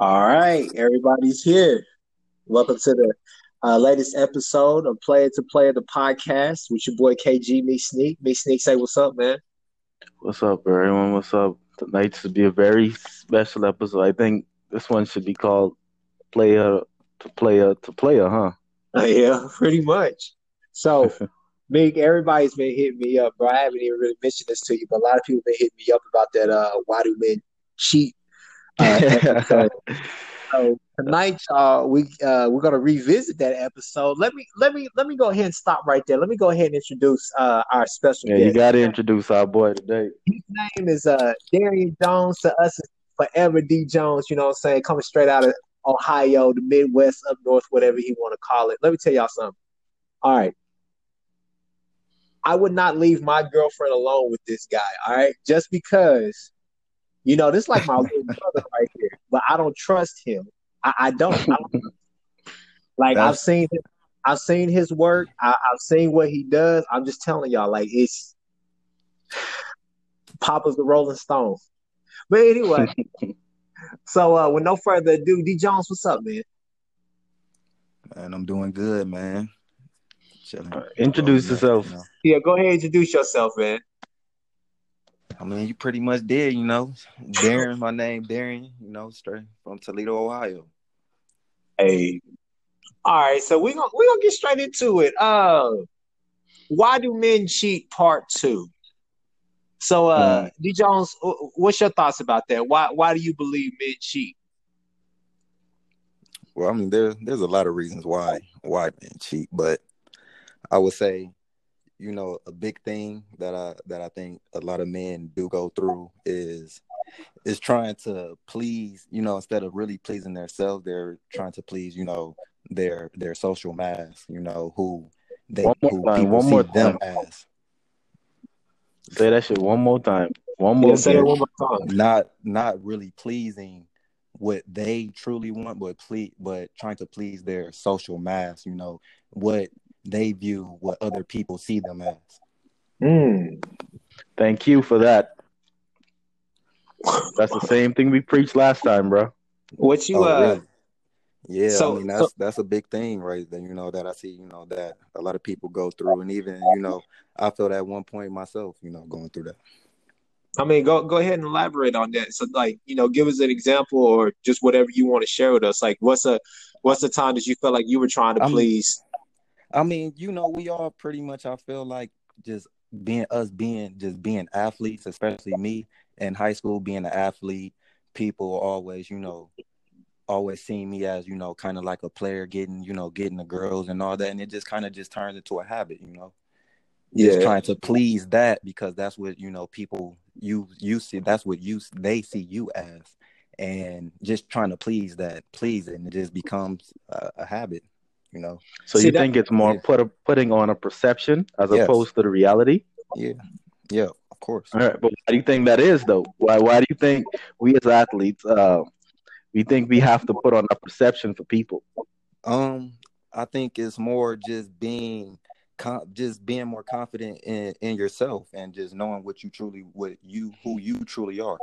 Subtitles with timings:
[0.00, 1.84] All right, everybody's here.
[2.46, 3.12] Welcome to the
[3.62, 8.16] uh, latest episode of Player to Player the podcast with your boy KG Meek Sneak.
[8.22, 9.36] Meek Sneak, say what's up, man.
[10.20, 11.12] What's up, everyone?
[11.12, 11.58] What's up?
[11.76, 14.00] Tonight should be a very special episode.
[14.00, 15.74] I think this one should be called
[16.32, 16.80] Player
[17.18, 18.52] to Player to Player, huh?
[18.96, 20.32] Uh, yeah, pretty much.
[20.72, 21.12] So,
[21.68, 23.50] Meek, everybody's been hitting me up, bro.
[23.50, 25.76] I haven't even really mentioned this to you, but a lot of people been hitting
[25.76, 26.48] me up about that.
[26.48, 27.42] Uh, why do men
[27.76, 28.14] cheat?
[28.80, 29.00] Uh,
[30.52, 34.18] so tonight, uh, we uh, we're gonna revisit that episode.
[34.18, 36.18] Let me let me let me go ahead and stop right there.
[36.18, 38.46] Let me go ahead and introduce uh, our special Yeah, guest.
[38.46, 40.10] you got to introduce our boy today.
[40.26, 42.38] His name is uh Darian Jones.
[42.40, 44.26] To us, is forever D Jones.
[44.30, 44.82] You know what I'm saying?
[44.82, 45.54] Coming straight out of
[45.86, 48.78] Ohio, the Midwest, up north, whatever he want to call it.
[48.82, 49.56] Let me tell y'all something.
[50.22, 50.54] All right.
[52.44, 54.78] I would not leave my girlfriend alone with this guy.
[55.06, 56.52] All right, just because,
[57.30, 60.48] you know, this is like my little brother right here, but I don't trust him.
[60.82, 61.34] I, I don't.
[61.48, 61.84] I don't
[62.98, 63.82] like I've seen, him,
[64.24, 65.28] I've seen his work.
[65.40, 66.84] I, I've seen what he does.
[66.90, 68.34] I'm just telling y'all, like it's
[70.40, 71.64] Papa's the Rolling Stones.
[72.28, 72.92] But anyway,
[74.06, 76.42] so uh, with no further ado, D Jones, what's up, man?
[78.16, 79.48] Man, I'm doing good, man.
[80.42, 80.72] Chilling.
[80.96, 81.86] Introduce Oh, yourself.
[81.86, 82.02] you know.
[82.24, 83.78] Yeah, go ahead, introduce yourself, man.
[85.38, 86.94] I mean, you pretty much did, you know.
[87.20, 90.66] Darren, my name Darren, you know, straight from Toledo, Ohio.
[91.78, 92.20] Hey.
[93.04, 95.14] All right, so we're gonna we're gonna get straight into it.
[95.18, 95.70] Uh
[96.68, 98.68] why do men cheat part two?
[99.78, 101.16] So uh D Jones,
[101.54, 102.68] what's your thoughts about that?
[102.68, 104.36] Why why do you believe men cheat?
[106.54, 109.80] Well, I mean, there there's a lot of reasons why why men cheat, but
[110.70, 111.30] I would say,
[112.00, 115.48] you know, a big thing that I that I think a lot of men do
[115.48, 116.80] go through is
[117.44, 121.94] is trying to please, you know, instead of really pleasing themselves, they're trying to please,
[121.94, 122.36] you know,
[122.70, 125.10] their their social mass, you know, who
[125.50, 127.46] they One more who time, people one see more them as.
[129.12, 130.30] Say that shit one more time.
[130.56, 131.24] One more Yeah, say it time.
[131.26, 131.96] one more time.
[131.96, 133.86] not not really pleasing
[134.32, 138.64] what they truly want, but ple- but trying to please their social mass.
[138.64, 139.68] You know what
[140.04, 142.16] they view, what other people see them as.
[143.02, 143.64] Mm.
[144.36, 145.30] Thank you for that.
[147.36, 149.32] That's the same thing we preached last time, bro.
[149.76, 150.62] What you Oh, uh really?
[151.48, 153.50] Yeah, so- I mean that's that's a big thing, right?
[153.50, 156.20] That you know that I see, you know that a lot of people go through,
[156.20, 157.02] and even you know
[157.38, 159.56] I felt at one point myself, you know, going through that.
[160.58, 162.34] I mean go go ahead and elaborate on that.
[162.34, 165.52] So like, you know, give us an example or just whatever you want to share
[165.52, 165.80] with us.
[165.80, 166.38] Like what's a
[166.82, 169.02] what's the time that you felt like you were trying to I'm- please?
[169.72, 171.46] I mean, you know, we all pretty much.
[171.46, 172.10] I feel like
[172.44, 172.66] just
[173.04, 175.86] being us, being just being athletes, especially me
[176.18, 177.74] in high school, being an athlete.
[178.14, 179.50] People always, you know,
[180.26, 183.36] always seeing me as you know, kind of like a player, getting you know, getting
[183.38, 186.00] the girls and all that, and it just kind of just turns into a habit,
[186.00, 186.32] you know.
[187.16, 187.42] Just Yeah.
[187.44, 191.58] trying to please that because that's what you know people you you see that's what
[191.60, 193.02] you they see you as,
[193.58, 197.84] and just trying to please that, please, it, and it just becomes a, a habit,
[198.32, 198.58] you know.
[198.86, 199.80] So See, you that- think it's more Yeah.
[199.82, 201.84] put a, putting on a perception as Yes.
[201.84, 202.84] opposed to the reality?
[203.16, 203.34] Yeah,
[203.90, 204.70] yeah, of course.
[204.72, 206.24] All right, but why do you think that is though?
[206.38, 207.26] Why why do you think
[207.58, 208.82] we as athletes uh
[209.52, 211.82] we think we have to put on a perception for people?
[212.44, 212.92] Um,
[213.32, 215.38] I think it's more just being,
[216.12, 220.52] just being more confident in in yourself and just knowing what you truly, what you,
[220.62, 221.58] who you truly are.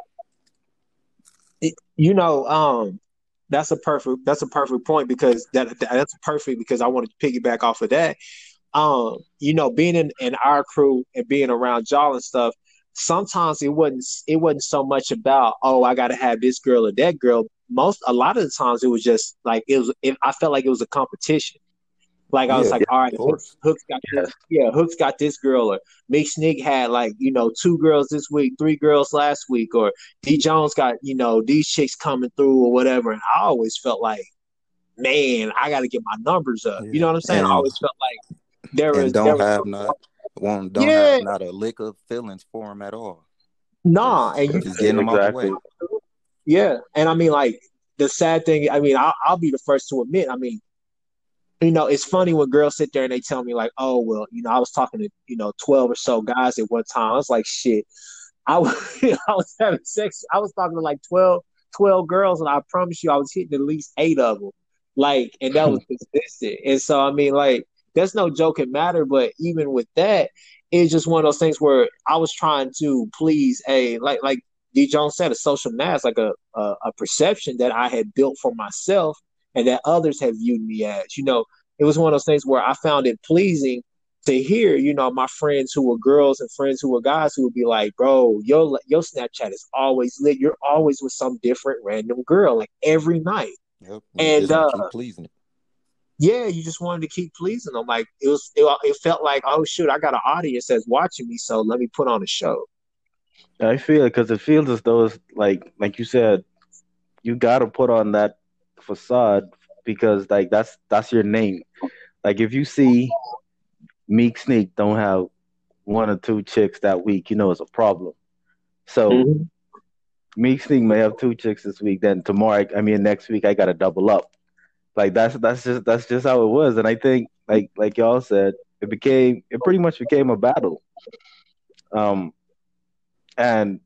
[1.95, 2.99] you know, um,
[3.49, 7.09] that's a perfect that's a perfect point because that, that- that's perfect because I want
[7.09, 8.17] to piggyback off of that.
[8.73, 12.53] Um, you know, being in, in our crew and being around y'all and stuff,
[12.93, 16.85] sometimes it wasn't it wasn't so much about oh I got to have this girl
[16.87, 17.45] or that girl.
[17.69, 19.93] Most a lot of the times it was just like it was.
[20.01, 21.59] It, I felt like it was a competition.
[22.31, 23.55] Like I was Yeah, like, all right, of course.
[23.63, 25.79] Hooks got this, yeah, Hooks got this girl, or
[26.09, 29.93] Meek Sneak had like you know two girls this week, three girls last week, or
[30.23, 33.11] D Jones got you know these chicks coming through or whatever.
[33.11, 34.25] And I always felt like,
[34.97, 36.83] man, I got to get my numbers up.
[36.91, 37.45] You know what I'm saying?
[37.45, 38.37] I always felt like
[38.73, 39.95] there was don't was have not,
[40.37, 41.11] won't don't Yeah.
[41.13, 43.23] have not a lick of feelings for him at all.
[43.85, 45.45] nah, and you Just getting them out Exactly.
[45.45, 45.99] the way.
[46.45, 47.61] Yeah, and I mean, like
[47.97, 48.69] the sad thing.
[48.69, 50.27] I mean, I'll, I'll be the first to admit.
[50.29, 50.59] I mean,
[51.61, 54.27] you know, it's funny when girls sit there and they tell me like, "Oh, well,
[54.31, 57.13] you know, I was talking to you know twelve or so guys at one time."
[57.13, 57.85] I was like, "Shit,"
[58.47, 58.73] I was
[59.03, 60.23] I was having sex.
[60.33, 61.43] I was talking to like 12,
[61.75, 64.51] 12 girls, and I promise you, I was hitting at least eight of them.
[64.95, 66.59] Like, and that was consistent.
[66.65, 69.05] And so, I mean, like, that's no joking matter.
[69.05, 70.31] But even with that,
[70.71, 74.39] it's just one of those things where I was trying to please a like like
[74.73, 74.87] D.
[74.87, 78.53] Jones said, a social mask, like a, a a perception that I had built for
[78.55, 79.17] myself
[79.57, 81.17] and that others have viewed me as.
[81.17, 81.43] You know,
[81.79, 83.83] it was one of those things where I found it pleasing
[84.25, 87.43] to hear, you know, my friends who were girls and friends who were guys who
[87.43, 90.37] would be like, bro, your your Snapchat is always lit.
[90.37, 93.53] You're always with some different random girl, like every night.
[93.81, 94.03] Yep.
[94.17, 95.31] And, uh, keep pleasing it.
[96.19, 97.85] Yeah, you just wanted to keep pleasing them.
[97.85, 101.27] Like it was, it, it felt like, oh shoot, I got an audience that's watching
[101.27, 102.65] me, so let me put on a show.
[103.59, 106.43] I feel it because it feels as though it's like, like you said,
[107.23, 108.36] you got to put on that
[108.81, 109.49] facade
[109.85, 111.63] because like that's that's your name.
[112.23, 113.09] Like if you see
[114.07, 115.27] Meek Sneak don't have
[115.83, 118.13] one or two chicks that week, you know it's a problem.
[118.85, 119.43] So Mm-hmm.
[120.37, 121.99] Meek Sneak may have two chicks this week.
[122.01, 124.31] Then tomorrow, I mean next week, I got to double up.
[124.95, 126.77] Like that's that's just that's just how it was.
[126.77, 130.83] And I think like like y'all said, it became it pretty much became a battle.
[131.91, 132.33] Um,
[133.35, 133.79] and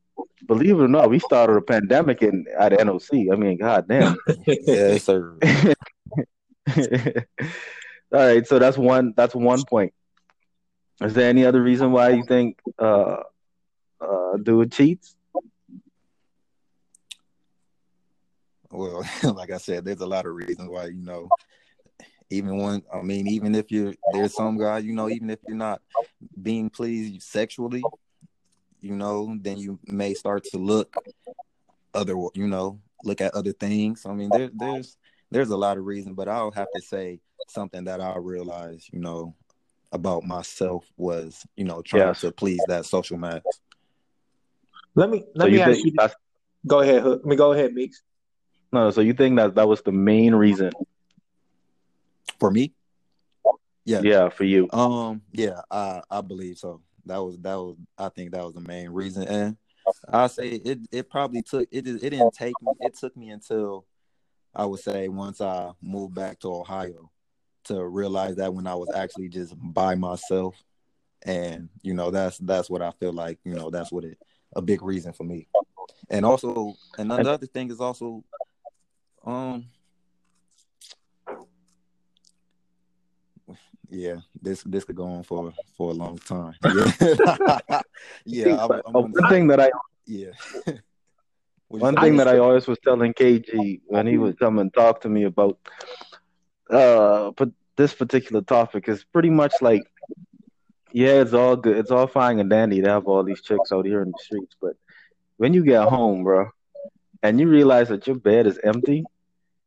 [0.48, 3.32] believe it or not, we started a pandemic in at NOC.
[3.32, 4.18] I mean, god damn.
[4.46, 5.38] Yes, sir.
[8.14, 9.94] All right, so that's one that's one point.
[11.02, 13.18] Is there any other reason why you think uh
[14.00, 15.16] uh dude cheats?
[18.70, 21.30] Well, like I said, there's a lot of reasons why you know.
[22.30, 25.58] Even when I mean, even if you're there's some guy you know, even if you're
[25.58, 25.82] not
[26.42, 27.84] being pleased sexually,
[28.82, 30.96] you know, then you may start to look
[31.94, 34.06] other, you know, look at other things.
[34.06, 34.98] I mean, there, there's
[35.30, 39.00] there's a lot of reasons, but I'll have to say something that I realized, you
[39.00, 39.36] know,
[39.92, 42.22] about myself was, you know, trying Yes.
[42.22, 43.46] to please that social mask.
[44.96, 45.92] Let me let so me you ask think you.
[45.98, 46.16] that's
[46.68, 48.04] Go ahead, Let me go ahead, Meeks.
[48.72, 50.72] no, so you think that that was the main reason?
[52.40, 52.74] For me,
[53.86, 54.70] yeah, Yeah, for you.
[54.72, 56.82] Um, yeah, I I believe so.
[57.06, 59.58] That was that was I think that was the main reason, and
[60.10, 63.86] I say it it probably took it it didn't take me it took me until
[64.54, 67.12] I would say once I moved back to Ohio
[67.66, 70.56] to realize that when I was actually just by myself,
[71.24, 74.18] and you know that's that's what I feel like you know that's what it
[74.56, 75.48] a big reason for me,
[76.10, 78.24] and also another thing is also
[79.26, 79.66] um
[83.92, 86.56] yeah, this this could go on for for a long time.
[88.26, 88.64] Yeah, yeah.
[88.64, 89.72] I'm, I'm gonna one thing that I
[90.06, 90.32] yeah.
[91.68, 92.02] One say?
[92.02, 95.24] thing that I always was telling KG when he would come and talk to me
[95.24, 95.58] about
[96.70, 99.84] uh but this particular topic is pretty much like
[100.94, 101.78] yeah, it's all good.
[101.78, 104.56] It's all fine and dandy to have all these chicks out here in the streets,
[104.62, 104.76] but
[105.38, 106.50] when you get home, bro,
[107.24, 109.06] and you realize that your bed is empty,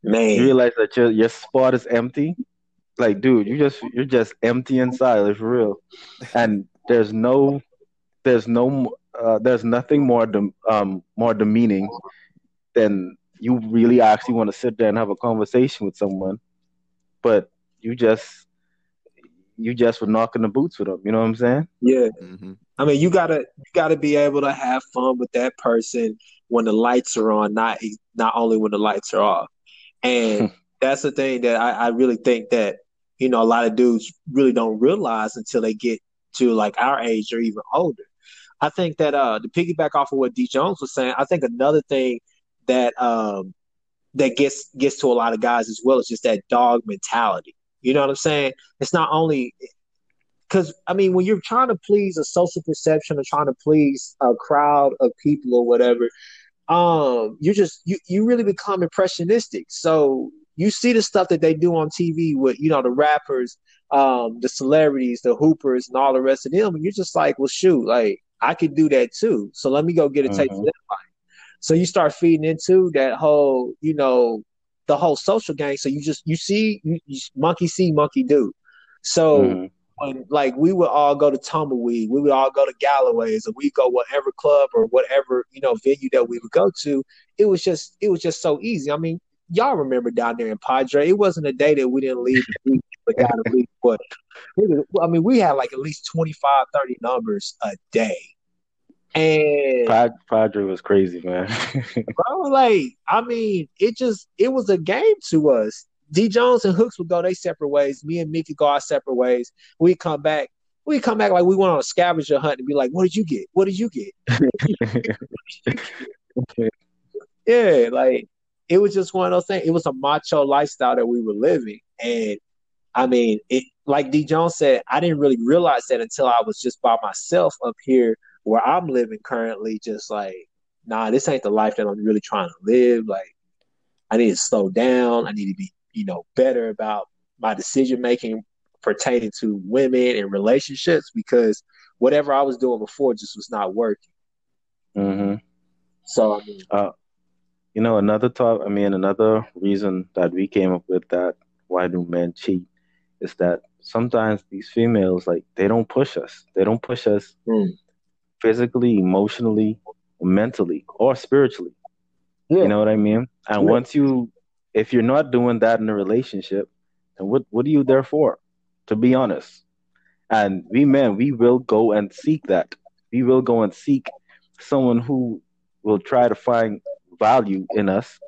[0.02, 2.36] man, you realize that your your spot is empty,
[2.98, 5.76] like dude, you just you're just empty inside, It's real.
[6.34, 7.60] And there's no
[8.24, 11.88] there's no uh, there's nothing more dem- um more demeaning
[12.74, 16.38] than you really actually want to sit there and have a conversation with someone,
[17.22, 17.50] but
[17.80, 18.46] you just
[19.56, 21.00] you just were knocking the boots with them.
[21.04, 21.68] You know what I'm saying?
[21.80, 22.08] yeah.
[22.22, 22.56] Mhm.
[22.78, 26.18] I mean, you gotta you gotta be able to have fun with that person
[26.48, 27.78] when the lights are on, not
[28.16, 29.46] not only when the lights are off.
[30.02, 30.50] And
[30.80, 32.76] that's the thing that I, I really think that
[33.18, 36.00] you know a lot of dudes really don't realize until they get
[36.34, 38.02] to like our age or even older.
[38.60, 41.44] I think that uh to piggyback off of what D Jones was saying, I think
[41.44, 42.20] another thing
[42.66, 43.54] that um
[44.14, 47.54] that gets gets to a lot of guys as well is just that dog mentality.
[47.82, 48.52] You know what I'm saying?
[48.80, 49.54] It's not only
[50.48, 54.16] because I mean, when you're trying to please a social perception or trying to please
[54.20, 56.08] a crowd of people or whatever,
[56.68, 59.66] um, you just you you really become impressionistic.
[59.68, 63.58] So you see the stuff that they do on TV with you know the rappers,
[63.90, 67.38] um, the celebrities, the hoopers, and all the rest of them, and you're just like,
[67.38, 69.50] well, shoot, like I could do that too.
[69.52, 70.66] So let me go get a taste of Mhm.
[70.66, 70.98] that life.
[71.60, 74.42] So you start feeding into that whole, you know,
[74.86, 75.76] the whole social gang.
[75.76, 78.52] So you just you see you, you monkey see, monkey do.
[79.02, 79.70] So Mhm.
[79.96, 83.52] when like we would all go to Tumbleweed, we would all go to Galloway's, or
[83.56, 87.02] we go whatever club or whatever you know venue that we would go to.
[87.38, 88.90] It was just it was just so easy.
[88.90, 89.20] I mean,
[89.54, 92.72] y'all remember down there in Padre, it wasn't a day that we didn't leave the
[92.72, 93.66] beach, but got to leave.
[93.82, 94.00] But
[94.56, 98.16] we was- I mean, we had like at least 25, 30 numbers a day,
[99.14, 101.46] and Pad- Padre was crazy, man.
[101.94, 105.86] bro, like I mean, it just it was a game to us.
[106.10, 108.04] D Jones and Hooks would go their separate ways.
[108.04, 109.52] Me and Mickey go our separate ways.
[109.78, 110.50] We'd come back.
[110.84, 113.16] We'd come back like we went on a scavenger hunt and be like, "What did
[113.16, 113.46] you get?
[113.52, 114.12] What did you get?"
[117.46, 118.28] Yeah, like
[118.68, 119.66] it was just one of those things.
[119.66, 122.38] It was a macho lifestyle that we were living, and
[122.94, 126.60] I mean, it like D Jones said, I didn't really realize that until I was
[126.60, 130.48] just by myself up here where I'm living currently, just like
[130.86, 133.06] nah, this ain't the life that I'm really trying to live.
[133.06, 133.34] Like,
[134.10, 135.26] I need to slow down.
[135.26, 137.08] I need to be, you know, better about
[137.40, 138.42] my decision making
[138.82, 141.62] pertaining to women and relationships because
[141.98, 144.12] whatever I was doing before just was not working.
[144.96, 145.36] Mm-hmm.
[146.04, 146.90] So I mean, uh,
[147.74, 148.64] you know, another thought.
[148.64, 151.34] I mean, another reason that we came up with that
[151.66, 152.62] why do men cheat
[153.20, 156.44] is that sometimes these females like they don't push us.
[156.54, 157.70] They don't push us mm.
[158.40, 159.78] physically, emotionally,
[160.20, 161.72] mentally, or spiritually.
[162.48, 162.58] Yeah.
[162.58, 163.26] You know what I mean?
[163.48, 163.70] And yeah.
[163.70, 164.30] once you,
[164.72, 166.68] if you're not doing that in a relationship,
[167.18, 168.38] then what what are you there for?
[168.88, 169.64] To be honest,
[170.30, 172.74] and we men, we will go and seek that.
[173.12, 174.08] We will go and seek
[174.60, 175.40] someone who
[175.82, 176.80] will try to find
[177.18, 178.18] value in us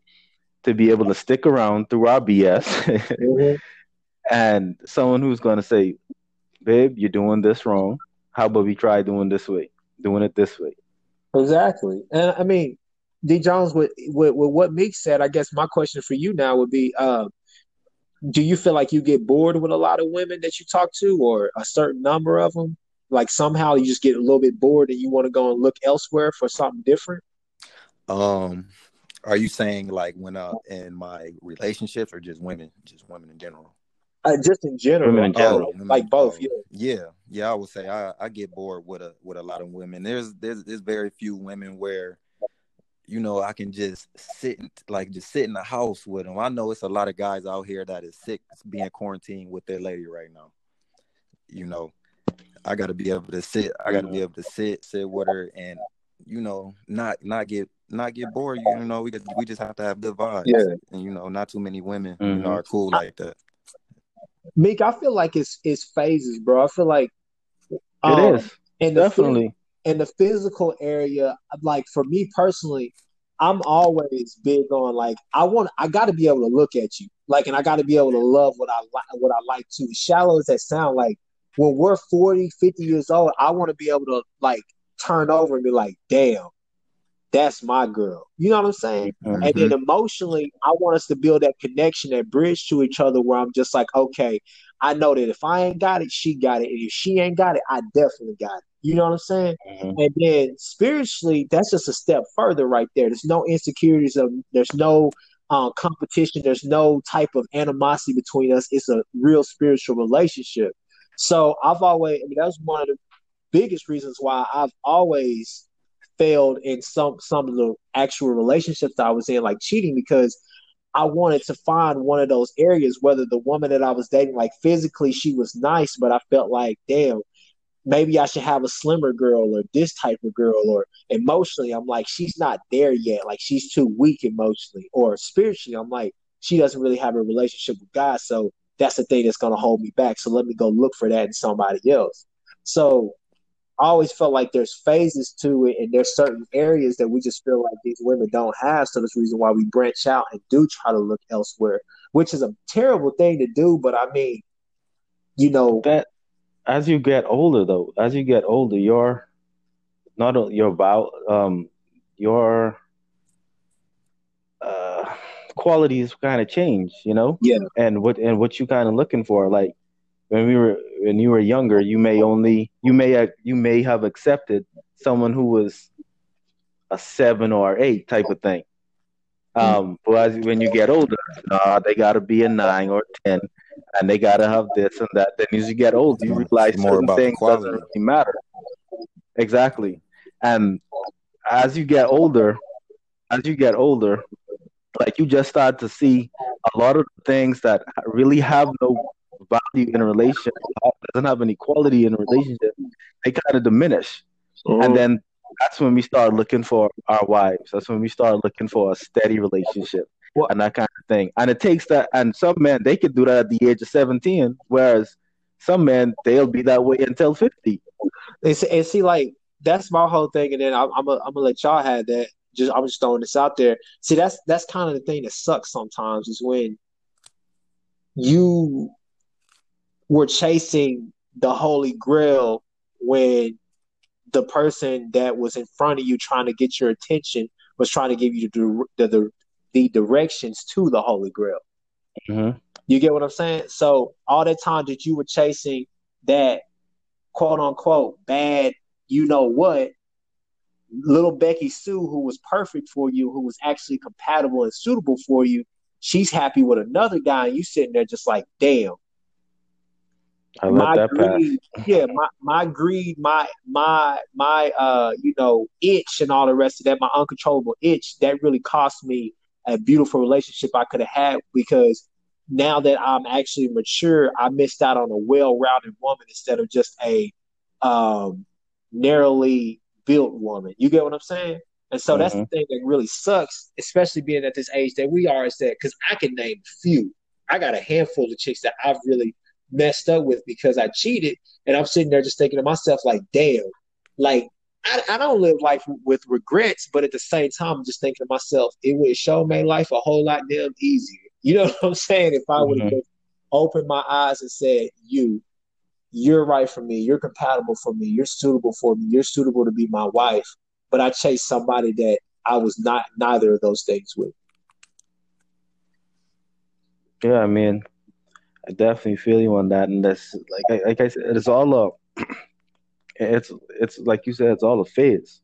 [0.64, 2.64] to be able to stick around through our BS.
[2.64, 3.56] mm-hmm.
[4.28, 5.94] And someone who's going to say,
[6.60, 7.98] babe, you're doing this wrong.
[8.32, 9.70] How about we try doing this way,
[10.02, 10.74] doing it this way?
[11.32, 12.02] Exactly.
[12.10, 12.76] And I mean,
[13.24, 13.38] D.
[13.38, 16.70] Jones, with, with, with what Meek said, I guess my question for you now would
[16.70, 17.26] be uh,
[18.30, 20.90] do you feel like you get bored with a lot of women that you talk
[20.94, 22.76] to or a certain number of them?
[23.10, 25.62] Like somehow you just get a little bit bored and you want to go and
[25.62, 27.22] look elsewhere for something different?
[28.08, 28.68] Um,
[29.24, 33.38] are you saying like when uh in my relationships or just women, just women in
[33.38, 33.74] general?
[34.24, 36.36] Uh, just in general, women in general, oh, like both.
[36.36, 37.50] Oh, yeah, yeah, yeah.
[37.50, 40.02] I would say I, I get bored with a with a lot of women.
[40.02, 42.18] There's there's there's very few women where
[43.06, 46.38] you know, I can just sit like just sit in the house with them.
[46.38, 49.64] I know it's a lot of guys out here that is sick being quarantined with
[49.66, 50.50] their lady right now.
[51.48, 51.92] You know,
[52.64, 53.70] I got to be able to sit.
[53.84, 55.78] I got to be able to sit, sit with her, and
[56.26, 58.58] you know, not not get not get bored.
[58.78, 60.44] You know, we we just have to have good vibes.
[60.46, 62.38] Yeah, and you know, not too many women mm-hmm.
[62.38, 63.36] you know are cool like that.
[64.54, 66.64] Meek, I feel like it's it's phases, bro.
[66.64, 67.10] I feel like
[68.02, 69.54] um, it is and definitely
[69.84, 72.92] in the physical area, like for me personally,
[73.40, 76.98] I'm always big on like I want I got to be able to look at
[76.98, 79.38] you like and I got to be able to love what I like what I
[79.46, 79.88] like too.
[79.92, 81.18] Shallow as that sound like
[81.56, 84.62] when we're 40, 50 years old, I want to be able to like
[85.04, 86.48] turn over and be like, damn,
[87.32, 88.26] that's my girl.
[88.38, 89.14] You know what I'm saying?
[89.24, 89.42] Mm-hmm.
[89.42, 93.20] And then emotionally, I want us to build that connection, that bridge to each other
[93.20, 94.40] where I'm just like, okay,
[94.80, 96.68] I know that if I ain't got it, she got it.
[96.68, 98.64] And if she ain't got it, I definitely got it.
[98.82, 99.56] You know what I'm saying?
[99.68, 99.90] Mm-hmm.
[99.98, 103.08] And then spiritually, that's just a step further right there.
[103.08, 105.10] There's no insecurities of there's no
[105.50, 108.66] uh, competition, there's no type of animosity between us.
[108.70, 110.72] It's a real spiritual relationship.
[111.18, 112.96] So I've always I mean that's one of the
[113.58, 115.66] biggest reasons why I've always
[116.18, 120.32] failed in some some of the actual relationships I was in, like cheating, because
[120.94, 124.34] I wanted to find one of those areas, whether the woman that I was dating,
[124.34, 127.20] like physically she was nice, but I felt like, damn,
[127.84, 131.86] maybe I should have a slimmer girl or this type of girl, or emotionally, I'm
[131.86, 133.26] like, she's not there yet.
[133.26, 137.76] Like she's too weak emotionally, or spiritually, I'm like, she doesn't really have a relationship
[137.80, 138.20] with God.
[138.20, 140.18] So that's the thing that's gonna hold me back.
[140.18, 142.26] So let me go look for that in somebody else.
[142.64, 143.12] So
[143.78, 147.44] I always felt like there's phases to it, and there's certain areas that we just
[147.44, 148.88] feel like these women don't have.
[148.88, 151.80] So that's the reason why we branch out and do try to look elsewhere,
[152.12, 153.78] which is a terrible thing to do.
[153.78, 154.40] But I mean,
[155.36, 156.06] you know that
[156.66, 159.28] as you get older, though, as you get older, your
[160.16, 161.68] not your about um
[162.16, 162.78] your
[164.62, 165.04] uh
[165.54, 167.38] qualities kind of change, you know.
[167.42, 167.58] Yeah.
[167.76, 169.72] And what and what you kind of looking for, like
[170.28, 174.04] when we were when you were younger, you may only you may you may have
[174.04, 175.90] accepted someone who was
[176.90, 178.62] a seven or eight type of thing.
[179.54, 181.16] Um, but as, when you get older,
[181.50, 183.40] uh, they got to be a nine or ten,
[183.98, 185.32] and they got to have this and that.
[185.38, 188.34] Then as you get older, you realize more about things doesn't really matter.
[189.36, 190.00] Exactly,
[190.42, 190.80] and
[191.50, 192.58] as you get older,
[193.30, 194.22] as you get older,
[195.00, 196.30] like you just start to see
[196.74, 199.10] a lot of things that really have no
[199.50, 200.54] value in a relationship,
[201.14, 202.74] doesn't have any quality in a relationship,
[203.24, 204.22] they kind of diminish.
[204.66, 204.82] Mm-hmm.
[204.82, 205.22] And then
[205.60, 207.70] that's when we start looking for our wives.
[207.72, 211.30] That's when we start looking for a steady relationship well, and that kind of thing.
[211.36, 212.08] And it takes that.
[212.12, 215.16] And some men they could do that at the age of seventeen, whereas
[215.58, 217.80] some men they'll be that way until fifty.
[218.44, 220.52] And see, and see like that's my whole thing.
[220.52, 222.28] And then I'm I'm gonna, I'm gonna let y'all have that.
[222.54, 223.78] Just I'm just throwing this out there.
[224.02, 226.78] See, that's that's kind of the thing that sucks sometimes is when
[228.14, 228.90] you
[230.08, 232.62] were chasing the holy grail
[233.00, 233.58] when
[234.32, 237.48] the person that was in front of you trying to get your attention
[237.78, 239.30] was trying to give you the the, the,
[239.72, 241.58] the directions to the holy grail.
[242.28, 242.58] Mm-hmm.
[242.86, 243.64] You get what I'm saying?
[243.68, 245.86] So all that time that you were chasing
[246.24, 246.62] that
[247.32, 248.72] quote unquote bad,
[249.08, 249.90] you know what,
[250.90, 255.44] little Becky Sue, who was perfect for you, who was actually compatible and suitable for
[255.44, 255.64] you,
[256.00, 258.94] she's happy with another guy, and you sitting there just like, damn.
[260.62, 261.86] I let my that greed, pass.
[261.86, 266.80] yeah, my my greed, my my my uh, you know, itch and all the rest
[266.80, 269.34] of that, my uncontrollable itch, that really cost me
[269.66, 272.08] a beautiful relationship I could have had because
[272.48, 276.96] now that I'm actually mature, I missed out on a well-rounded woman instead of just
[277.04, 277.32] a
[277.82, 278.46] um,
[278.92, 280.74] narrowly built woman.
[280.78, 281.60] You get what I'm saying?
[281.90, 282.48] And so that's the Mhm.
[282.50, 285.94] thing that really sucks, especially being at this age that we are, is that because
[286.10, 287.14] I can name a few.
[287.48, 289.34] I got a handful of chicks that I've really
[289.70, 293.20] messed up with because I cheated, and I'm sitting there just thinking to myself, like,
[293.32, 293.64] damn,
[294.18, 294.48] like
[294.84, 298.24] I, I don't live life with regrets, but at the same time, I'm just thinking
[298.24, 301.20] to myself, it would show my life a whole lot damn easier.
[301.42, 302.34] You know what I'm saying?
[302.34, 303.02] If I would have Mhm.
[303.52, 305.42] opened my eyes and said, you,
[306.12, 309.72] you're right for me, you're compatible for me, you're suitable for me, you're suitable to
[309.72, 310.46] be my wife,
[310.90, 314.32] but I chased somebody that I was not neither of those things with.
[317.22, 317.82] Yeah, I mean,
[318.68, 321.74] I definitely feel you on that, and that's like I, like I said, it's all
[321.74, 322.22] a,
[323.16, 325.40] it's it's like you said, it's all a phase.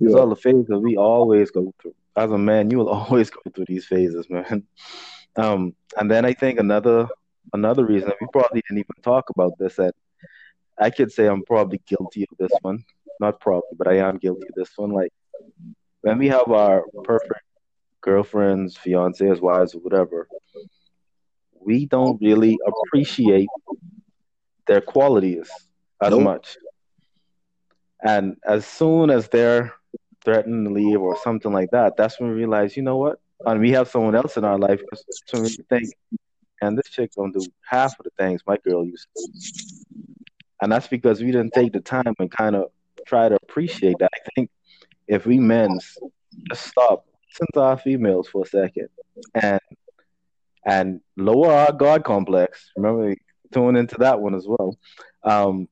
[0.00, 0.20] It's Yeah.
[0.20, 1.94] all a phase that we always go through.
[2.16, 4.64] As a man, you will always go through these phases, man.
[5.36, 7.08] Um, and then I think another
[7.52, 9.94] another reason we probably didn't even talk about this that
[10.78, 12.84] I could say I'm probably guilty of this one.
[13.20, 14.90] Not probably, but I am guilty of this one.
[14.92, 15.12] Like
[16.02, 17.40] when we have our perfect
[18.02, 20.28] girlfriends, fiancés, wives, or whatever,
[21.66, 23.48] we don't really appreciate
[24.66, 25.50] their qualities
[26.00, 26.22] as Nope.
[26.22, 26.56] much.
[28.02, 29.74] And as soon as they're
[30.24, 33.18] threatening to leave or something like that, that's when we realize, you know what?
[33.44, 34.80] And we have someone else in our life.
[35.26, 35.90] So we think,
[36.62, 39.26] and this chick don't do half of the things my girl used to.
[39.26, 39.32] do.
[40.62, 42.70] And that's because we didn't take the time and kind of
[43.06, 44.10] try to appreciate that.
[44.14, 44.50] I think
[45.06, 45.78] if we men
[46.48, 48.88] just stop, listen to our females for a second,
[49.34, 49.60] and
[50.66, 52.70] and lower our God complex.
[52.76, 53.14] Remember,
[53.52, 54.76] tune into that one as well.
[55.22, 55.68] Um,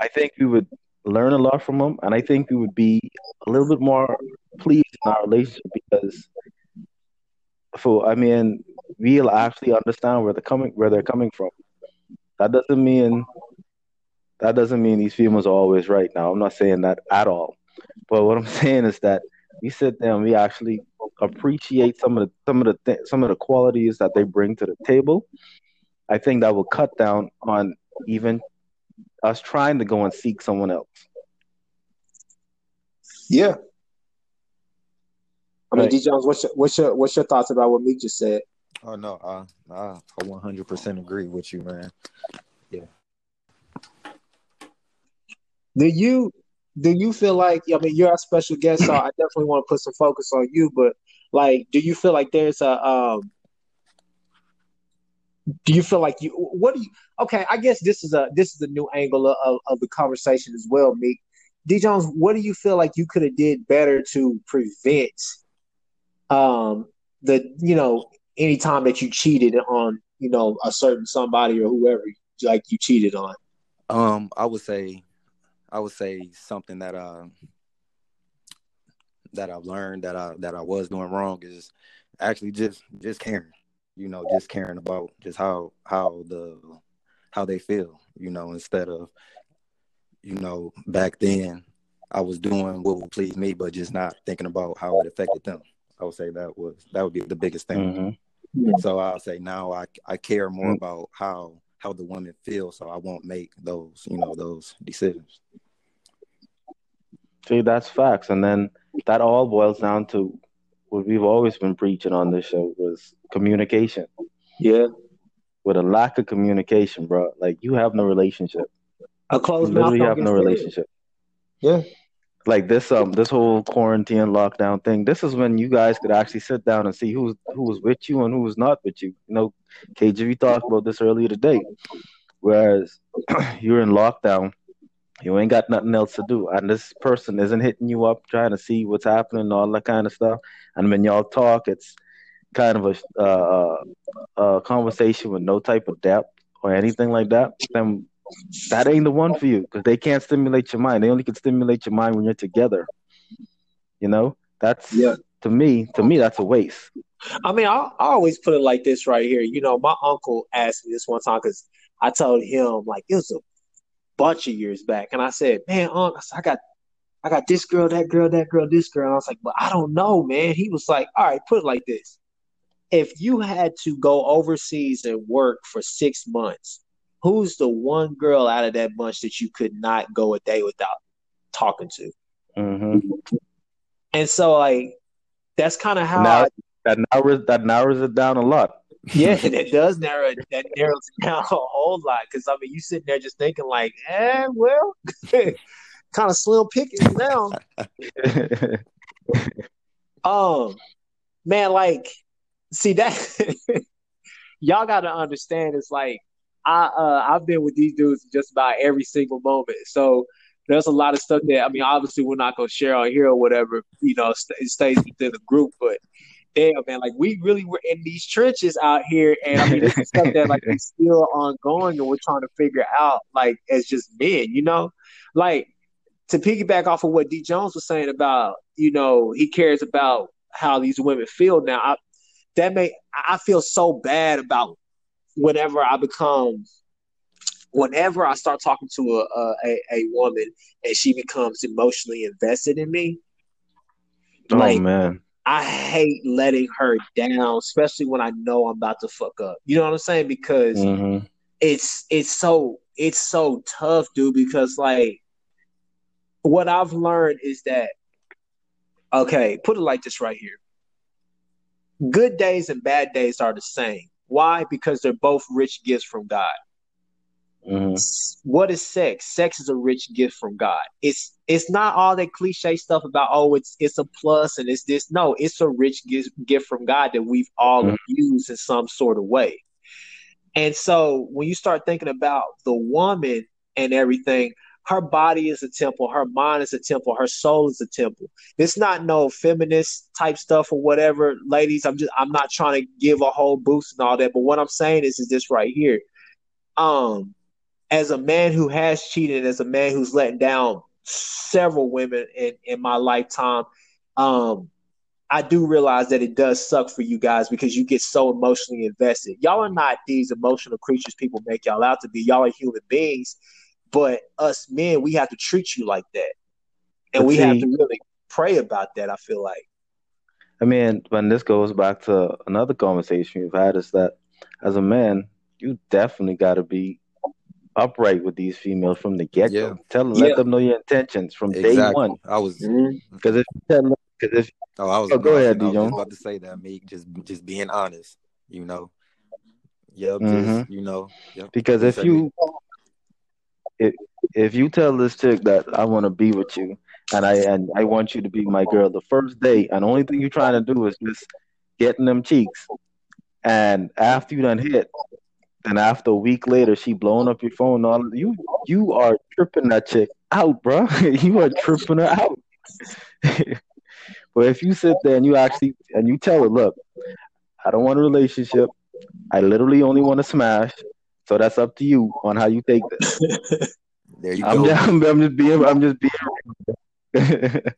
[0.00, 0.66] I think we would
[1.04, 3.00] learn a lot from them, and I think we would be
[3.46, 4.16] a little bit more
[4.58, 6.28] pleased in our relationship because,
[7.78, 8.62] for I mean,
[8.98, 11.50] we'll actually understand where they're coming where they're coming from.
[12.38, 13.24] That doesn't mean
[14.40, 16.10] that doesn't mean these females are always right.
[16.14, 17.56] Now, I'm not saying that at all.
[18.08, 19.22] But what I'm saying is that
[19.62, 20.82] we sit there and we actually
[21.20, 24.56] appreciate some of the some of the th- some of the qualities that they bring
[24.56, 25.26] to the table.
[26.08, 27.74] I think that will cut down on
[28.06, 28.40] even
[29.22, 30.88] us trying to go and seek someone else.
[33.28, 33.56] Yeah.
[35.70, 35.90] I mean, Right.
[35.90, 38.40] D Jones, what's your, what's your what's your thoughts about what Meek just said?
[38.82, 39.44] Oh no, I
[39.74, 41.90] I, I 100% agree with you, man.
[42.70, 42.86] Yeah.
[45.76, 46.32] Do you
[46.80, 49.68] do you feel like I mean you're our special guest, so I definitely want to
[49.68, 50.94] put some focus on you, but
[51.32, 53.30] like do you feel like there's a um
[55.64, 58.54] do you feel like you what do you okay, I guess this is a this
[58.54, 61.20] is a new angle of, of the conversation as well, Meek.
[61.66, 65.20] D Jones, what do you feel like you could have did better to prevent
[66.30, 66.86] um
[67.22, 71.68] the you know any time that you cheated on, you know, a certain somebody or
[71.68, 72.04] whoever
[72.42, 73.34] like you cheated on?
[73.90, 75.02] Um, I would say,
[75.70, 77.26] I would say something that uh
[79.34, 81.70] that I've learned that I that I was doing wrong is
[82.20, 83.52] actually just just caring,
[83.96, 86.58] you know, just caring about just how how the
[87.30, 89.10] how they feel, you know, instead of
[90.22, 91.64] you know back then
[92.10, 95.44] I was doing what would please me, but just not thinking about how it affected
[95.44, 95.60] them.
[96.00, 98.16] I would say that was that would be the biggest thing.
[98.54, 100.76] hmm So I'll say now I I care more Mm.
[100.76, 105.40] about how how the woman feels, so I won't make those you know those decisions.
[107.46, 108.70] See, that's facts, and then
[109.06, 110.38] that all boils down to
[110.90, 114.06] what we've always been preaching on this show was communication.
[114.58, 114.88] Yeah.
[115.64, 118.62] With a lack of communication, bro, like you have no relationship.
[119.30, 120.44] A You closed mouth literally don't have get no fed.
[120.44, 120.86] relationship.
[121.60, 121.82] Yeah.
[122.46, 125.04] Like this, um, this whole quarantine lockdown thing.
[125.04, 128.08] This is when you guys could actually sit down and see who's who was with
[128.08, 129.14] you and who was not with you.
[129.26, 129.54] You know,
[129.96, 131.60] KGV talked about this earlier today.
[132.40, 132.98] Whereas
[133.60, 134.52] you're in lockdown,
[135.22, 138.52] you ain't got nothing else to do, and this person isn't hitting you up trying
[138.52, 140.40] to see what's happening and all that kind of stuff.
[140.76, 141.96] And when y'all talk, it's
[142.54, 143.76] kind of a uh,
[144.36, 146.30] a conversation with no type of depth
[146.62, 147.52] or anything like that.
[147.70, 148.06] Then
[148.70, 151.02] that ain't the one for you because they can't stimulate your mind.
[151.02, 152.86] They only can stimulate your mind when you're together.
[154.00, 155.16] You know, that's Yeah.
[155.42, 155.88] to me.
[155.94, 156.90] To me, that's a waste.
[157.44, 159.40] I mean, I, I always put it like this right here.
[159.40, 161.64] You know, my uncle asked me this one time because
[162.00, 163.40] I told him like it was a
[164.16, 166.58] bunch of years back, and I said, "Man, unc, I I got
[167.24, 169.06] I got this girl, that girl, that girl, this girl.
[169.06, 170.54] And I was like, but I don't know, man.
[170.54, 172.18] He was like, all right, put it like this.
[172.90, 176.80] If you had to go overseas and work for six months,
[177.22, 180.62] who's the one girl out of that bunch that you could not go a day
[180.62, 180.96] without
[181.52, 182.12] talking to?
[182.56, 183.00] Mm-hmm.
[184.12, 184.94] And so, like,
[185.56, 186.48] that's kind of how Now- I,
[186.84, 188.70] That narrows that narrows it down a lot.
[189.12, 192.20] yeah, that does narrow it, that narrows it down a whole lot.
[192.30, 194.94] Because I mean, you sitting there just thinking like, eh, well,
[195.30, 197.50] kind of slim pickings now.
[200.24, 200.76] Um,
[201.44, 202.08] man, like,
[202.72, 203.14] see that
[204.60, 205.74] y'all got to understand.
[205.74, 206.20] It's like
[206.68, 209.78] I uh I've been with these dudes just about every single moment.
[209.86, 210.26] So
[210.68, 213.28] there's a lot of stuff that I mean, obviously we're not gonna share on here
[213.28, 213.82] or whatever.
[214.00, 215.98] You know, st- it stays within the group, but.
[216.54, 219.96] Damn man, like we really were in these trenches out here, and I mean, this
[219.96, 223.84] is stuff that like is still ongoing, and we're trying to figure out, like as
[223.84, 224.90] just men, you know,
[225.36, 225.68] like
[226.28, 230.30] to piggyback off of what D Jones was saying about, you know, he cares about
[230.50, 231.78] how these women feel now.
[231.78, 231.96] I,
[232.56, 234.78] that may I feel so bad about
[235.38, 236.64] whenever I become,
[237.72, 240.46] whenever I start talking to a a, a, woman
[240.84, 243.18] and she becomes emotionally invested in me.
[244.52, 245.20] oh Like man.
[245.46, 249.58] I hate letting her down, especially when I know I'm about to fuck up.
[249.64, 250.28] You know what I'm saying?
[250.28, 251.26] Because Mm-hmm.
[251.60, 254.34] it's it's so it's so tough, dude.
[254.34, 255.20] Because like,
[256.42, 257.90] what I've learned is that
[259.12, 260.58] okay, put it like this right here:
[262.10, 264.08] good days and bad days are the same.
[264.28, 264.64] Why?
[264.70, 266.54] Because they're both rich gifts from God.
[267.68, 268.50] Mm-hmm.
[268.50, 269.26] What is sex?
[269.26, 270.80] Sex is a rich gift from God.
[271.02, 274.84] It's it's not all that cliche stuff about oh it's it's a plus and it's
[274.84, 275.10] this.
[275.10, 277.96] No, it's a rich gift gift from God that we've all Mhm.
[278.10, 279.62] abused in some sort of way.
[280.54, 284.54] And so when you start thinking about the woman and everything,
[284.88, 288.30] her body is a temple, her mind is a temple, her soul is a temple.
[288.56, 291.84] It's not no feminist type stuff or whatever, ladies.
[291.84, 294.58] I'm just I'm not trying to give a whole boost and all that, but what
[294.58, 296.00] I'm saying is is this right here.
[296.78, 297.34] Um,
[297.90, 302.54] as a man who has cheated, as a man who's letting down several women in
[302.64, 303.64] in my lifetime,
[304.16, 304.70] um,
[305.28, 308.86] I do realize that it does suck for you guys because you get so emotionally
[308.86, 309.36] invested.
[309.40, 312.22] Y'all are not these emotional creatures people make y'all out to be.
[312.22, 313.36] Y'all are human beings,
[313.90, 316.32] but us men, we have to treat you like that,
[317.14, 319.10] and But we have to really pray about that.
[319.10, 319.68] I feel like.
[320.60, 324.14] I mean, when this goes back to another conversation we've had, is that
[324.62, 327.00] as a man, you definitely got to be
[327.76, 329.58] upright with these females from the get go.
[329.68, 329.74] Yeah.
[329.88, 330.24] Tell them, Yeah.
[330.26, 332.16] let them know your intentions from day one.
[332.24, 332.58] I was.
[332.58, 335.10] Because if you tell them, because if Oh, I was.
[335.12, 337.46] Oh, go I was- ahead, I was just about to say that, me just just
[337.46, 338.18] being honest.
[338.48, 338.90] You know.
[339.94, 340.20] Yep.
[340.20, 340.44] Mhm.
[340.58, 341.08] Just you know.
[341.36, 341.52] Yep.
[341.52, 342.14] because if Exactly.
[342.14, 342.32] you
[343.78, 343.94] if
[344.34, 346.76] if you tell this chick that I want to be with you
[347.12, 349.86] and I and I want you to be my girl the first day, and the
[349.86, 351.26] only thing you're trying to do is just
[351.78, 352.66] getting them cheeks,
[353.44, 354.90] and after you done hit,
[355.64, 358.34] then after a week later she blowing up your phone, all you
[358.66, 360.86] you are tripping that chick out, bro.
[361.00, 362.38] you are tripping her out.
[364.34, 366.74] but if you sit there and you actually and you tell her, look,
[367.64, 368.68] I don't want a relationship.
[369.30, 370.72] I literally only want to smash.
[371.28, 373.20] So that's up to you on how you take this.
[374.22, 374.64] there you I'm go.
[374.64, 376.12] just, I'm, I'm just being I'm just being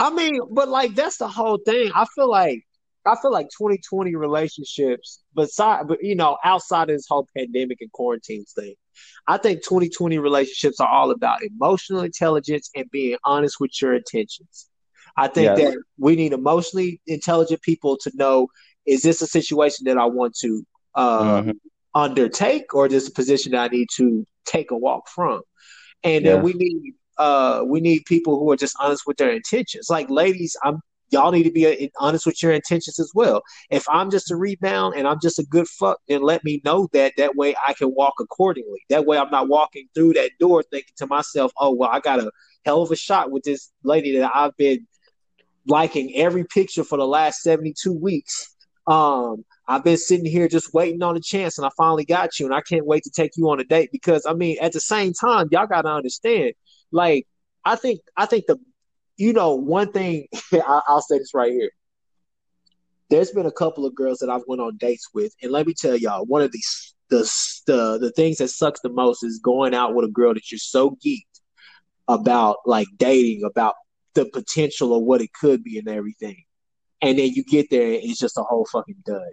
[0.00, 1.92] I mean, but like that's the whole thing.
[1.94, 2.64] I feel like
[3.06, 7.92] I feel like 2020 relationships, beside but you know, outside of this whole pandemic and
[7.92, 8.74] quarantine thing,
[9.28, 14.68] I think 2020 relationships are all about emotional intelligence and being honest with your intentions.
[15.16, 15.58] I think Yes.
[15.58, 18.48] that we need emotionally intelligent people to know
[18.86, 21.58] is this a situation that I want to uh, Mhm.
[21.94, 25.42] Undertake or just a position that I need to take a walk from.
[26.02, 29.88] And then we need uh we need people who are just honest with their intentions.
[29.90, 33.42] Like ladies, I'm y'all need to be uh, honest with your intentions as well.
[33.70, 36.88] If I'm just a rebound and I'm just a good fuck, then let me know
[36.92, 37.14] that.
[37.16, 38.80] That way I can walk accordingly.
[38.88, 42.20] That way I'm not walking through that door thinking to myself, oh well, I got
[42.20, 42.30] a
[42.64, 44.86] hell of a shot with this lady that I've been
[45.66, 48.54] liking every picture for the last 72 weeks.
[48.90, 52.46] Um, I've been sitting here just waiting on a chance, and I finally got you,
[52.46, 54.80] and I can't wait to take you on a date because I mean, at the
[54.80, 56.54] same time, y'all got to understand.
[56.90, 57.28] Like,
[57.64, 58.58] I think, I think the,
[59.16, 61.70] you know, one thing I, I'll say this right here.
[63.10, 65.74] There's been a couple of girls that I've went on dates with, and let me
[65.74, 67.18] tell y'all, one of these the
[67.68, 70.58] the the things that sucks the most is going out with a girl that you're
[70.58, 71.40] so geeked
[72.08, 73.76] about, like dating, about
[74.14, 76.42] the potential of what it could be and everything,
[77.02, 79.32] and then you get there it's just a whole fucking dud.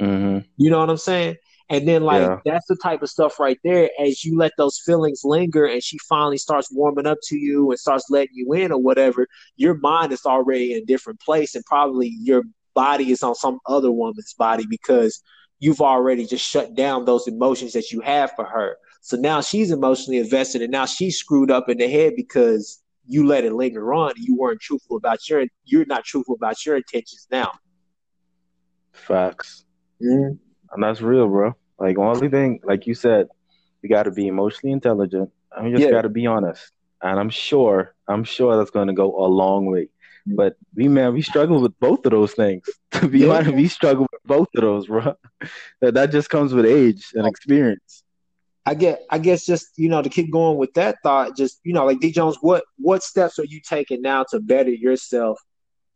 [0.00, 0.44] Mhm.
[0.56, 1.36] You know what I'm saying?
[1.70, 2.38] And then like yeah.
[2.44, 3.90] that's the type of stuff right there.
[4.00, 7.78] As you let those feelings linger and she finally starts warming up to you and
[7.78, 9.26] starts letting you in or whatever,
[9.56, 12.42] your mind is already in a different place and probably your
[12.74, 15.22] body is on some other woman's body because
[15.58, 18.76] you've already just shut down those emotions that you have for her.
[19.02, 23.26] So now she's emotionally invested and now she's screwed up in the head because you
[23.26, 27.26] let it linger on you weren't truthful about your you're not truthful about your intentions
[27.30, 27.52] now.
[28.92, 29.64] Facts.
[30.02, 30.34] Mm-hmm.
[30.72, 31.56] And that's real, bro.
[31.78, 33.28] Like only thing, like you said,
[33.82, 35.30] you got to be emotionally intelligent.
[35.50, 35.94] I mean, you just yeah.
[35.94, 36.72] got to be honest.
[37.02, 39.88] And I'm sure, I'm sure that's going to go a long way.
[40.26, 42.68] But we, man, we struggle with both of those things.
[42.92, 43.34] To be yeah.
[43.34, 45.14] honest, we struggle with both of those, bro.
[45.80, 48.02] that that just comes with age and experience.
[48.68, 51.72] I get, I guess, just you know, to keep going with that thought, just you
[51.72, 55.40] know, like D Jones, what what steps are you taking now to better yourself,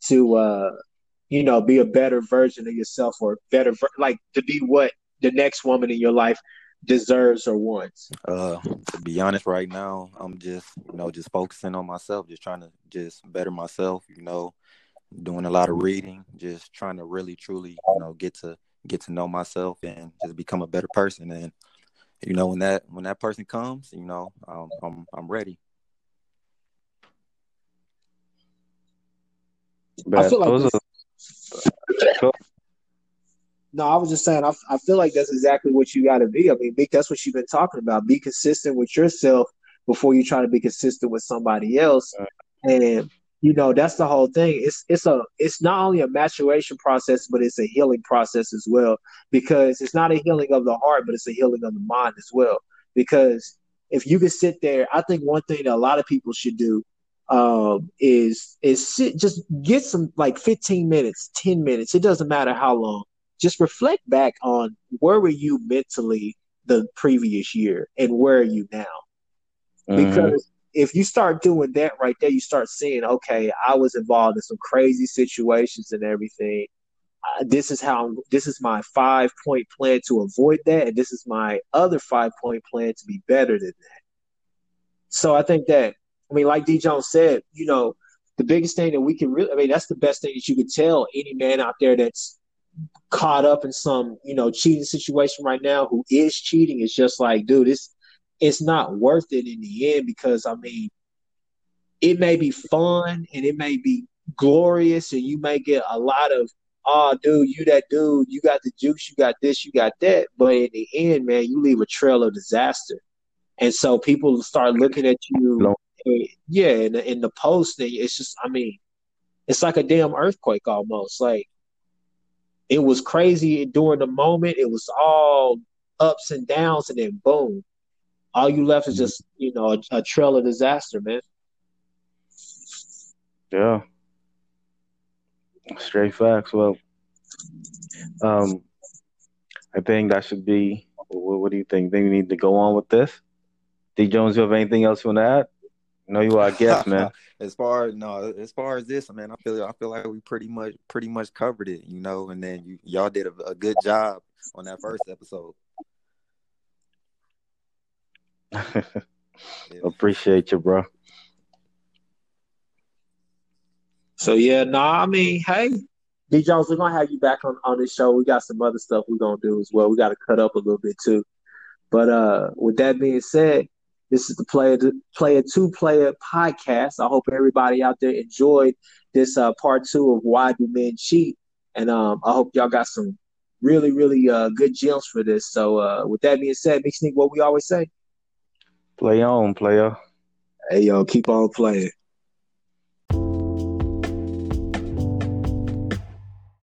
[0.05, 0.71] to uh,
[1.29, 5.31] you know, be a better version of yourself or better, like to be what the
[5.33, 6.39] next woman in your life
[6.83, 8.11] deserves or wants?
[8.27, 12.43] Uh, to be honest, right now, I'm just, you know, just focusing on myself, just
[12.43, 14.55] trying to just better myself, you know,
[15.23, 18.57] doing a lot of reading, just trying to really truly, you know, get to
[18.87, 21.31] get to know myself and just become a better person.
[21.31, 21.53] And
[22.27, 25.59] you know, when that when that person comes, you know, um, I'm I'm ready.
[30.15, 30.73] I feel like
[33.73, 36.27] no, I was just saying, I, I feel like that's exactly what you got to
[36.27, 36.51] be.
[36.51, 38.07] I mean, that's what you've been talking about.
[38.07, 39.49] Be consistent with yourself
[39.87, 42.15] before you try to be consistent with somebody else.
[42.65, 43.11] And
[43.43, 44.61] you know, that's the whole thing.
[44.63, 48.67] It's it's a it's not only a maturation process, but it's a healing process as
[48.71, 48.99] well.
[49.33, 52.15] Because it's not a healing of the heart, but it's a healing of the mind
[52.17, 52.59] as well.
[52.95, 53.59] Because
[53.91, 56.57] if you can sit there, I think one thing that a lot of people should
[56.57, 56.85] do
[57.31, 61.97] um, is is sit, just get some like 15 minutes, 10 minutes.
[61.97, 63.03] It doesn't matter how long.
[63.41, 68.69] Just reflect back on where were you mentally the previous year and where are you
[68.71, 68.85] now?
[69.91, 70.11] Mm-hmm.
[70.11, 74.37] Because if you start doing that right there, you start seeing, okay, I was involved
[74.39, 76.67] in some crazy situations and everything.
[77.25, 80.97] Uh, this is how I'm, this is my five point plan to avoid that, and
[80.97, 84.01] this is my other five point plan to be better than that.
[85.09, 85.95] So I think that
[86.33, 86.79] I mean, like D.
[86.79, 87.95] Jones said, you know,
[88.39, 90.57] the biggest thing that we can really, I mean, that's the best thing that you
[90.57, 92.39] could tell any man out there that's
[93.11, 97.21] caught up in some, you know, cheating situation right now who is cheating is just
[97.21, 97.95] like, dude, it's
[98.43, 100.91] it's not worth it in the end because I mean,
[102.01, 104.05] it may be fun and it may be
[104.37, 106.51] glorious and you may get a lot of
[106.85, 110.27] oh dude, you that dude, you got the juice, you got this, you got that.
[110.37, 113.01] But in the end, man, you leave a trail of disaster.
[113.59, 115.75] And so people start looking at you
[116.49, 118.79] yeah, in the, in the post, it's just, I mean,
[119.47, 121.21] it's like a damn earthquake almost.
[121.21, 121.47] Like
[122.69, 124.57] it was crazy during the moment.
[124.59, 125.59] It was all
[126.01, 127.63] ups and downs, and then boom,
[128.35, 131.21] all you left is just you know a, a trail of disaster, man.
[133.51, 133.83] Yeah,
[135.79, 136.53] straight facts.
[136.53, 136.77] Well,
[138.23, 138.63] um,
[139.75, 140.89] I think that should be.
[141.09, 141.93] What, what do you think?
[141.93, 143.13] Think we need to go on with this?
[143.97, 145.47] D Jones, you have anything else you want to add?
[146.13, 147.11] know you are a guest, man.
[147.41, 150.49] as far no, as far as this, man, I feel I feel like we pretty
[150.49, 152.31] much pretty much covered it, you know.
[152.31, 154.23] And then you y'all did a, a good job
[154.55, 155.55] on that first episode.
[159.85, 160.85] Appreciate you, bro.
[164.17, 165.71] So yeah, no, nah, I mean, hey,
[166.31, 168.13] D Jones, we're gonna have you back on on this show.
[168.13, 169.91] We got some other stuff we're gonna do as well.
[169.91, 171.25] We got to cut up a little bit too.
[171.91, 173.67] But uh, with that being said,
[174.11, 174.79] this is the Player
[175.17, 176.95] Player Two Player podcast.
[177.01, 178.75] I hope everybody out there enjoyed
[179.13, 181.37] this uh, part two of Why Do Men Cheat,
[181.75, 183.19] and um, I hope y'all got some
[183.61, 185.51] really really uh, good gems for this.
[185.51, 187.91] So uh, with that being said, Big Sneak, what we always say:
[188.99, 189.97] Play on, player.
[190.71, 191.91] Hey yo, keep on playing.